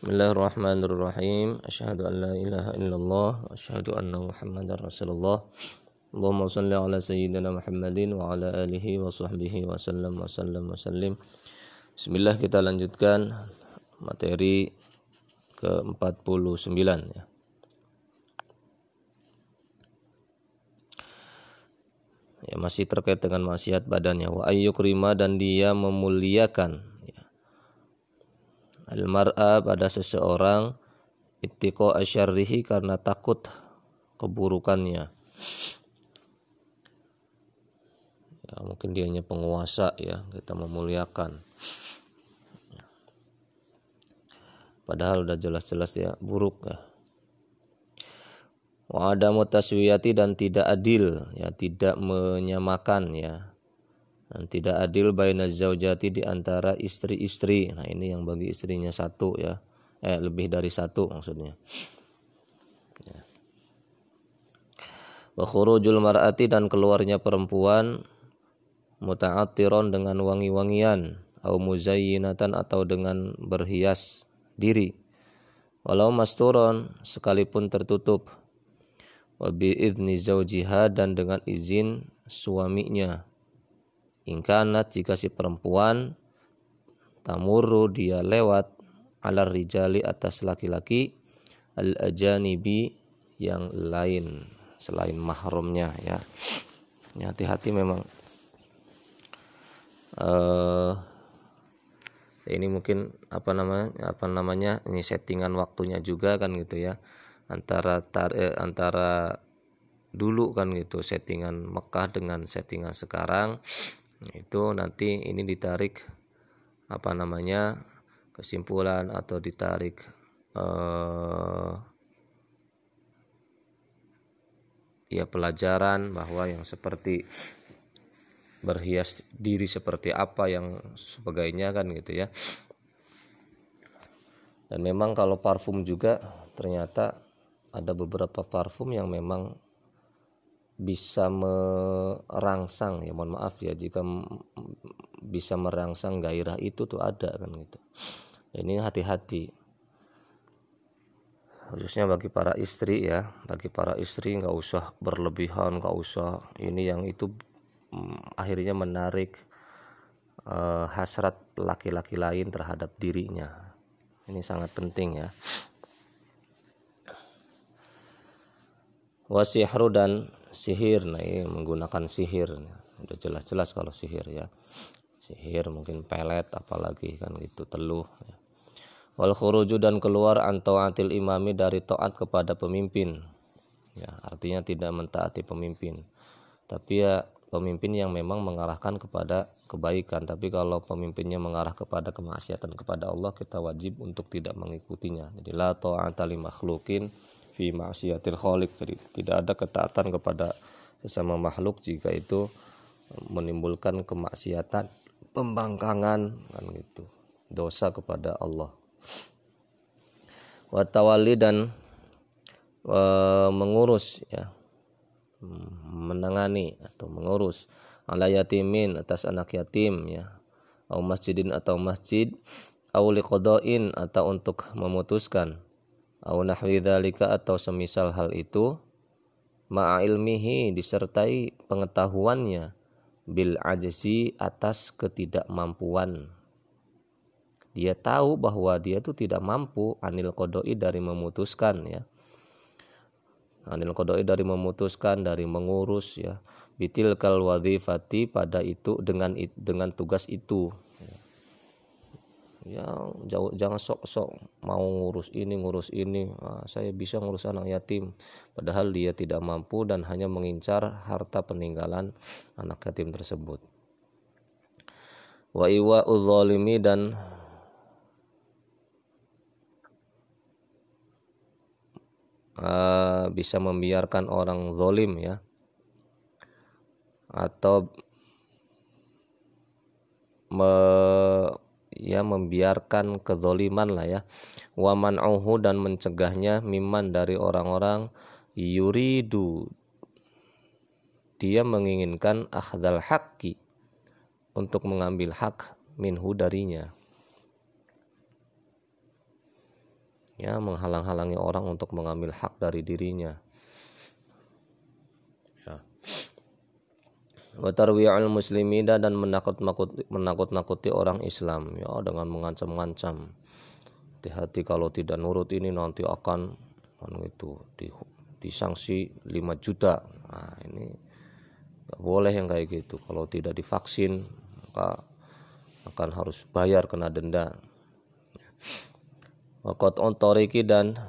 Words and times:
Bismillahirrahmanirrahim. 0.00 1.60
Asyhadu 1.60 2.08
an 2.08 2.24
la 2.24 2.32
ilaha 2.32 2.72
illallah 2.72 3.36
wa 3.36 3.52
asyhadu 3.52 4.00
anna 4.00 4.32
Muhammadar 4.32 4.80
Rasulullah. 4.80 5.44
Allahumma 6.16 6.48
shalli 6.48 6.72
ala 6.72 7.04
sayyidina 7.04 7.52
Muhammadin 7.52 8.16
wa 8.16 8.32
ala 8.32 8.64
alihi 8.64 8.96
wa 8.96 9.12
sahbihi 9.12 9.68
wa 9.68 9.76
sallam 9.76 10.16
wa 10.16 10.24
sallam 10.24 10.72
wa 10.72 10.76
sallim. 10.80 11.20
Bismillah 11.92 12.40
kita 12.40 12.64
lanjutkan 12.64 13.44
materi 14.00 14.72
ke-49 15.60 16.80
ya. 17.12 17.22
Ya 22.48 22.56
masih 22.56 22.88
terkait 22.88 23.20
dengan 23.20 23.44
maksiat 23.52 23.84
badannya 23.84 24.32
wa 24.32 24.48
ayyukrima 24.48 25.12
dan 25.12 25.36
dia 25.36 25.76
memuliakan 25.76 26.89
al-mar'a 28.90 29.62
pada 29.62 29.86
seseorang 29.86 30.74
ittiqa 31.40 31.96
asyarrihi 31.96 32.66
karena 32.66 32.98
takut 32.98 33.46
keburukannya. 34.18 35.08
Ya, 38.50 38.54
mungkin 38.66 38.92
dia 38.92 39.06
hanya 39.06 39.22
penguasa 39.22 39.94
ya, 39.96 40.26
kita 40.34 40.58
memuliakan. 40.58 41.38
Padahal 44.90 45.22
udah 45.22 45.38
jelas-jelas 45.38 45.94
ya 45.94 46.18
buruk 46.18 46.66
ya. 46.66 46.82
Wa 48.90 49.14
ada 49.14 49.30
mutaswiyati 49.30 50.18
dan 50.18 50.34
tidak 50.34 50.66
adil 50.66 51.30
ya, 51.38 51.54
tidak 51.54 51.94
menyamakan 51.94 53.14
ya 53.14 53.54
dan 54.30 54.46
tidak 54.46 54.78
adil 54.78 55.10
baina 55.10 55.50
zaujati 55.50 56.14
di 56.14 56.22
antara 56.22 56.78
istri-istri. 56.78 57.74
Nah, 57.74 57.82
ini 57.90 58.14
yang 58.14 58.22
bagi 58.22 58.54
istrinya 58.54 58.94
satu 58.94 59.34
ya. 59.34 59.58
Eh 60.00 60.16
lebih 60.22 60.46
dari 60.46 60.70
satu 60.70 61.10
maksudnya. 61.10 61.58
Ya. 63.10 63.20
Wa 65.34 65.44
khurujul 65.50 65.98
mar'ati 65.98 66.46
dan 66.46 66.70
keluarnya 66.70 67.18
perempuan 67.18 68.06
muta'attiron 69.02 69.90
dengan 69.90 70.22
wangi-wangian 70.22 71.18
au 71.42 71.58
muzayyinatan 71.58 72.54
atau 72.54 72.86
dengan 72.86 73.34
berhias 73.34 74.30
diri. 74.54 74.94
Walau 75.82 76.14
masturon 76.14 76.94
sekalipun 77.02 77.66
tertutup. 77.66 78.30
Wa 79.42 79.50
bi'izni 79.50 80.20
zaujiha 80.20 80.92
dan 80.92 81.18
dengan 81.18 81.42
izin 81.48 82.12
suaminya 82.30 83.29
Ingkanat 84.28 84.92
jika 84.92 85.16
si 85.16 85.32
perempuan 85.32 86.16
tamuru 87.24 87.88
dia 87.88 88.20
lewat 88.20 88.76
alar 89.24 89.48
rijali 89.48 90.00
atas 90.00 90.44
laki-laki 90.44 91.12
al 91.76 91.96
ajanibi 92.00 92.92
yang 93.40 93.72
lain 93.72 94.44
selain 94.80 95.16
mahramnya 95.16 95.92
ya. 96.04 96.18
hati-hati 97.20 97.72
memang. 97.72 98.04
Uh, 100.20 100.98
ini 102.50 102.66
mungkin 102.66 103.14
apa 103.30 103.54
namanya 103.54 104.10
apa 104.10 104.26
namanya 104.26 104.82
ini 104.90 105.06
settingan 105.06 105.54
waktunya 105.56 106.00
juga 106.00 106.36
kan 106.36 106.56
gitu 106.56 106.80
ya. 106.80 107.00
Antara 107.50 107.98
tar, 108.04 108.30
eh, 108.36 108.54
antara 108.54 109.42
dulu 110.10 110.54
kan 110.54 110.74
gitu 110.74 111.02
settingan 111.02 111.66
Mekah 111.66 112.10
dengan 112.14 112.46
settingan 112.46 112.94
sekarang 112.94 113.62
itu 114.36 114.62
nanti 114.76 115.16
ini 115.16 115.40
ditarik 115.48 116.04
apa 116.92 117.10
namanya 117.16 117.80
kesimpulan 118.36 119.08
atau 119.08 119.40
ditarik 119.40 120.04
eh, 120.52 121.72
ya 125.10 125.24
pelajaran 125.26 126.12
bahwa 126.12 126.46
yang 126.46 126.62
seperti 126.62 127.24
berhias 128.60 129.24
diri 129.32 129.64
seperti 129.64 130.12
apa 130.12 130.52
yang 130.52 130.78
sebagainya 130.94 131.72
kan 131.72 131.88
gitu 131.96 132.12
ya. 132.12 132.26
Dan 134.70 134.86
memang 134.86 135.18
kalau 135.18 135.42
parfum 135.42 135.82
juga 135.82 136.20
ternyata 136.54 137.18
ada 137.74 137.92
beberapa 137.96 138.46
parfum 138.46 138.94
yang 138.94 139.10
memang 139.10 139.58
bisa 140.80 141.28
merangsang 141.28 143.04
ya 143.04 143.12
mohon 143.12 143.36
maaf 143.36 143.60
ya 143.60 143.76
jika 143.76 144.00
bisa 145.20 145.60
merangsang 145.60 146.24
gairah 146.24 146.56
itu 146.56 146.88
tuh 146.88 147.04
ada 147.04 147.36
kan 147.36 147.52
gitu. 147.52 147.78
Ini 148.56 148.80
hati-hati. 148.80 149.52
Khususnya 151.70 152.08
bagi 152.08 152.32
para 152.32 152.56
istri 152.56 153.06
ya 153.06 153.28
bagi 153.44 153.68
para 153.68 153.94
istri 154.00 154.34
nggak 154.40 154.56
usah 154.56 154.96
berlebihan 154.98 155.78
nggak 155.78 155.94
usah 155.94 156.40
ini 156.58 156.88
yang 156.88 157.06
itu 157.06 157.30
akhirnya 158.34 158.74
menarik 158.74 159.38
uh, 160.48 160.90
hasrat 160.90 161.36
laki-laki 161.60 162.16
lain 162.16 162.48
terhadap 162.48 162.96
dirinya. 162.96 163.70
Ini 164.26 164.40
sangat 164.40 164.72
penting 164.72 165.20
ya 165.20 165.28
wasihru 169.30 169.94
dan 169.94 170.26
sihir. 170.50 171.06
Nah 171.06 171.22
ini 171.22 171.46
menggunakan 171.46 172.10
sihir. 172.10 172.50
Udah 173.00 173.16
jelas-jelas 173.16 173.70
kalau 173.72 173.94
sihir 173.94 174.26
ya. 174.26 174.46
Sihir 175.22 175.70
mungkin 175.70 176.02
pelet 176.02 176.50
apalagi 176.50 177.16
kan 177.16 177.30
gitu 177.38 177.62
teluh 177.64 178.04
ya. 178.26 178.34
wal 179.14 179.36
khuruju 179.36 179.78
dan 179.78 180.00
keluar 180.02 180.42
antauatil 180.42 181.14
imami 181.14 181.54
dari 181.54 181.78
taat 181.78 182.18
kepada 182.18 182.58
pemimpin. 182.58 183.22
Ya 183.94 184.10
artinya 184.26 184.66
tidak 184.66 184.90
mentaati 184.90 185.46
pemimpin. 185.46 186.02
Tapi 186.66 187.06
ya 187.06 187.22
pemimpin 187.50 187.94
yang 187.94 188.10
memang 188.10 188.42
mengarahkan 188.42 188.96
kepada 188.98 189.50
kebaikan. 189.70 190.26
Tapi 190.26 190.50
kalau 190.50 190.82
pemimpinnya 190.82 191.38
mengarah 191.38 191.74
kepada 191.74 192.10
kemaksiatan 192.10 192.74
kepada 192.74 193.10
Allah 193.12 193.30
kita 193.34 193.62
wajib 193.62 194.02
untuk 194.02 194.30
tidak 194.32 194.56
mengikutinya. 194.58 195.30
Jadi 195.38 195.50
la 195.52 195.74
ta'ata 195.76 196.24
li 196.26 196.38
makhlukin 196.38 197.10
fi 197.60 197.76
maksiatil 197.76 198.40
khaliq. 198.40 198.72
Jadi 198.80 198.96
tidak 199.20 199.44
ada 199.44 199.52
ketaatan 199.52 200.08
kepada 200.08 200.56
sesama 201.04 201.36
makhluk 201.36 201.84
jika 201.84 202.08
itu 202.08 202.48
menimbulkan 203.28 204.00
kemaksiatan 204.00 204.88
pembangkangan 205.36 206.32
kan 206.32 206.64
gitu. 206.72 207.04
Dosa 207.52 207.92
kepada 207.92 208.40
Allah. 208.40 208.72
Watawali 210.72 211.36
dan 211.36 211.68
e, 212.88 213.00
mengurus 213.52 214.24
ya. 214.32 214.48
Menangani 215.84 216.80
atau 216.80 217.12
mengurus. 217.12 217.68
Ala 218.08 218.32
yatimin 218.32 218.96
atas 218.96 219.28
anak 219.28 219.52
yatim 219.52 220.08
ya. 220.08 220.40
Atau 220.88 221.02
masjidin 221.04 221.50
atau 221.52 221.76
masjid. 221.76 222.32
Au 222.94 223.10
liqadain 223.10 223.94
atau 223.94 224.30
untuk 224.30 224.70
memutuskan 224.78 225.58
au 226.20 226.44
nahwi 226.44 226.80
atau 226.84 227.56
semisal 227.56 228.12
hal 228.12 228.32
itu 228.36 228.76
ma'a 229.72 230.04
ilmihi 230.04 230.74
disertai 230.74 231.56
pengetahuannya 231.70 232.76
bil 233.30 233.56
ajzi 233.62 234.34
atas 234.36 234.90
ketidakmampuan. 234.90 236.28
Dia 237.70 237.94
tahu 237.94 238.34
bahwa 238.34 238.74
dia 238.82 238.98
itu 238.98 239.14
tidak 239.14 239.38
mampu 239.38 239.94
anil 240.02 240.34
kodoi 240.34 240.74
dari 240.74 240.98
memutuskan 240.98 241.86
ya. 241.86 242.02
Anil 243.70 243.94
kodoi 243.94 244.26
dari 244.26 244.42
memutuskan 244.42 245.22
dari 245.22 245.46
mengurus 245.46 246.18
ya. 246.18 246.42
Bitil 246.74 247.14
kal 247.14 247.38
wadifati 247.38 248.26
pada 248.26 248.58
itu 248.64 248.98
dengan 248.98 249.38
dengan 249.54 249.94
tugas 249.94 250.26
itu 250.26 250.74
ya 252.68 252.84
jauh 253.24 253.56
jangan 253.56 253.80
sok-sok 253.80 254.36
mau 254.68 254.84
ngurus 254.84 255.32
ini 255.32 255.56
ngurus 255.56 255.88
ini. 255.96 256.28
Nah, 256.28 256.64
saya 256.68 256.92
bisa 256.92 257.16
ngurus 257.16 257.48
anak 257.48 257.72
yatim. 257.72 258.12
Padahal 258.52 258.92
dia 258.92 259.16
tidak 259.16 259.40
mampu 259.40 259.88
dan 259.88 260.04
hanya 260.04 260.28
mengincar 260.28 260.84
harta 261.08 261.40
peninggalan 261.40 262.12
anak 262.60 262.78
yatim 262.84 263.12
tersebut. 263.16 263.64
Wa 265.56 265.66
iwa 265.66 266.04
uzzalimi 266.04 266.76
dan 266.78 267.16
uh, 272.60 273.26
bisa 273.32 273.56
membiarkan 273.56 274.28
orang 274.28 274.76
zolim 274.76 275.16
ya. 275.16 275.40
Atau 277.30 277.88
me 280.50 280.74
ya 282.10 282.26
membiarkan 282.26 283.22
kezoliman 283.22 283.86
lah 283.86 284.06
ya. 284.10 284.20
Waman 284.74 285.22
auhu 285.22 285.62
dan 285.62 285.78
mencegahnya 285.78 286.58
miman 286.58 287.14
dari 287.14 287.38
orang-orang 287.38 288.10
yuridu. 288.58 289.70
Dia 291.38 291.62
menginginkan 291.62 292.50
akhdal 292.50 292.98
haqqi 292.98 293.54
untuk 294.58 294.90
mengambil 294.90 295.30
hak 295.30 295.78
minhu 295.94 296.34
darinya. 296.34 296.90
Ya 300.34 300.58
menghalang-halangi 300.58 301.38
orang 301.38 301.70
untuk 301.70 301.94
mengambil 301.94 302.34
hak 302.34 302.58
dari 302.58 302.82
dirinya 302.82 303.38
watarwi'al 307.58 308.30
muslimina 308.30 309.00
dan 309.02 309.18
menakut-nakuti 309.18 310.06
menakut-nakuti 310.12 310.92
orang 310.94 311.24
Islam. 311.26 311.74
Ya 311.80 311.90
dengan 312.04 312.30
mengancam-ngancam. 312.30 313.32
Hati-hati 314.20 314.60
kalau 314.62 314.92
tidak 314.92 315.16
nurut 315.16 315.48
ini 315.56 315.72
nanti 315.72 316.04
akan 316.04 316.52
kan 317.00 317.12
itu 317.24 317.56
di, 317.80 317.88
disanksi 318.36 319.24
5 319.24 319.64
juta. 319.64 320.04
Nah 320.28 320.60
ini 320.68 320.92
gak 321.88 322.00
boleh 322.04 322.30
yang 322.30 322.44
kayak 322.44 322.68
gitu. 322.68 323.00
Kalau 323.00 323.24
tidak 323.24 323.56
divaksin 323.56 324.20
maka 324.68 325.00
akan 325.88 326.08
harus 326.12 326.44
bayar 326.52 326.84
kena 326.84 327.08
denda. 327.08 327.56
Wakot 329.64 329.96
ontoriki 329.96 330.60
dan 330.60 331.00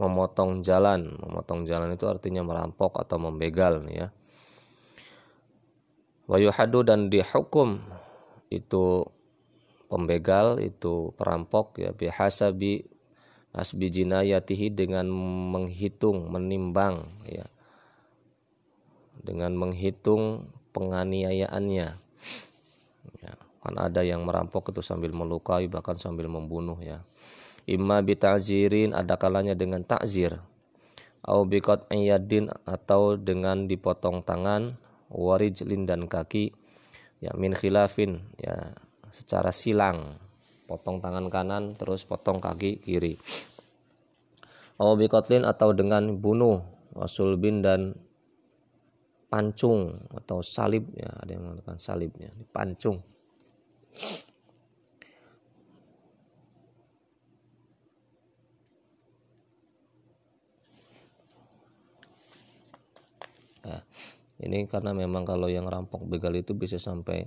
memotong 0.00 0.64
jalan. 0.64 1.12
Memotong 1.20 1.68
jalan 1.68 1.92
itu 1.92 2.08
artinya 2.08 2.40
merampok 2.40 3.04
atau 3.04 3.20
membegal 3.20 3.84
ya. 3.92 4.08
Wayuhadu 6.30 6.86
dan 6.86 7.10
dihukum. 7.10 7.82
Itu 8.52 9.08
pembegal 9.88 10.60
itu 10.60 11.12
perampok 11.16 11.80
ya 11.80 11.92
biasa 11.92 12.52
bi 12.52 12.84
asbi 13.52 13.92
jinayatihi 13.92 14.72
dengan 14.72 15.08
menghitung 15.52 16.28
menimbang 16.28 17.02
ya. 17.28 17.46
Dengan 19.22 19.54
menghitung 19.54 20.50
penganiayaannya. 20.74 21.88
Ya, 23.22 23.34
kan 23.62 23.74
ada 23.78 24.02
yang 24.02 24.26
merampok 24.26 24.74
itu 24.74 24.82
sambil 24.82 25.14
melukai 25.14 25.70
bahkan 25.70 25.94
sambil 25.94 26.26
membunuh 26.26 26.78
ya. 26.82 27.04
Imma 27.70 28.02
bita'zirin 28.02 28.90
ada 28.90 29.14
kalanya 29.14 29.54
dengan 29.54 29.86
takzir 29.86 30.42
au 31.22 31.46
biqat 31.46 31.86
ayyadin 31.90 32.50
atau 32.66 33.14
dengan 33.14 33.70
dipotong 33.70 34.26
tangan 34.26 34.74
warijlin 35.12 35.84
dan 35.84 36.08
kaki 36.08 36.50
ya 37.20 37.30
min 37.36 37.52
khilafin 37.52 38.24
ya 38.40 38.72
secara 39.12 39.52
silang. 39.52 40.18
Potong 40.66 41.04
tangan 41.04 41.28
kanan 41.28 41.76
terus 41.76 42.08
potong 42.08 42.40
kaki 42.40 42.80
kiri. 42.80 43.20
Au 44.80 44.96
biqatlin 44.96 45.44
atau 45.44 45.76
dengan 45.76 46.16
bunuh 46.16 46.64
wasulbin 46.96 47.60
dan 47.60 47.92
pancung 49.32 49.96
atau 50.12 50.44
salib 50.44 50.92
ya 50.92 51.08
ada 51.08 51.32
yang 51.32 51.48
mengatakan 51.48 51.80
salibnya 51.80 52.28
pancung 52.52 53.00
Ya, 63.62 63.78
ini 64.42 64.66
karena 64.66 64.90
memang 64.90 65.22
kalau 65.22 65.46
yang 65.46 65.64
rampok 65.70 66.02
begal 66.04 66.34
itu 66.34 66.52
bisa 66.52 66.76
sampai 66.76 67.26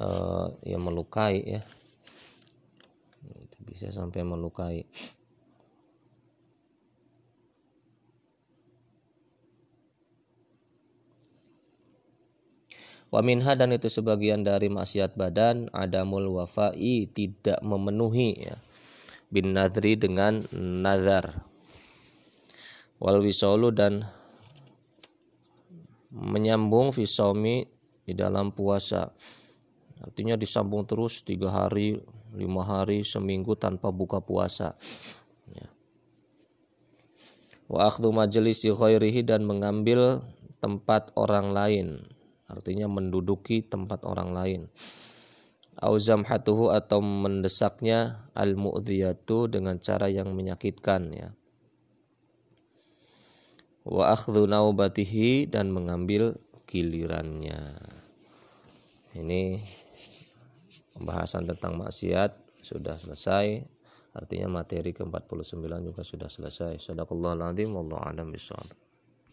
uh, 0.00 0.48
ya 0.64 0.80
melukai 0.80 1.44
ya. 1.44 1.62
Bisa 3.68 3.92
sampai 3.92 4.24
melukai. 4.24 4.88
Wa 13.08 13.24
minha 13.24 13.56
dan 13.56 13.72
itu 13.72 13.88
sebagian 13.88 14.44
dari 14.44 14.68
maksiat 14.68 15.16
badan 15.16 15.72
adamul 15.72 16.28
wafai 16.36 17.08
tidak 17.08 17.56
memenuhi 17.64 18.36
ya 18.36 18.56
bin 19.28 19.56
nadri 19.56 19.96
dengan 19.96 20.44
nazar 20.56 21.44
wal 23.00 23.20
wisolu 23.20 23.72
dan 23.72 24.08
menyambung 26.12 26.92
fisomi 26.92 27.68
di 28.04 28.12
dalam 28.16 28.52
puasa. 28.52 29.12
Artinya 30.00 30.38
disambung 30.38 30.86
terus 30.88 31.20
tiga 31.26 31.52
hari, 31.52 31.98
lima 32.32 32.64
hari, 32.64 33.04
seminggu 33.04 33.58
tanpa 33.58 33.92
buka 33.92 34.22
puasa. 34.22 34.78
Ya. 35.52 35.68
Wa 37.68 37.92
khairihi 37.92 39.26
dan 39.26 39.44
mengambil 39.44 40.24
tempat 40.62 41.12
orang 41.18 41.52
lain. 41.52 41.88
Artinya 42.48 42.88
menduduki 42.88 43.60
tempat 43.60 44.08
orang 44.08 44.32
lain. 44.32 44.60
Auzam 45.78 46.26
hatuhu 46.26 46.74
atau 46.74 46.98
mendesaknya 46.98 48.26
al 48.34 48.58
mu'dhiyatu 48.58 49.46
dengan 49.46 49.78
cara 49.78 50.10
yang 50.10 50.34
menyakitkan 50.34 51.14
ya 51.14 51.37
wa 53.88 54.12
akhdhu 54.12 54.44
naubatihi 54.44 55.48
dan 55.48 55.72
mengambil 55.72 56.36
gilirannya. 56.68 57.58
Ini 59.16 59.56
pembahasan 60.92 61.48
tentang 61.48 61.80
maksiat 61.80 62.60
sudah 62.60 63.00
selesai. 63.00 63.64
Artinya 64.12 64.60
materi 64.60 64.92
ke-49 64.92 65.64
juga 65.84 66.02
sudah 66.04 66.28
selesai. 66.28 66.76
Sadaqallahul 66.76 67.44
azim 67.48 67.72
wallahu 67.72 68.02
a'lam 68.02 68.28
bishawab. 68.28 68.87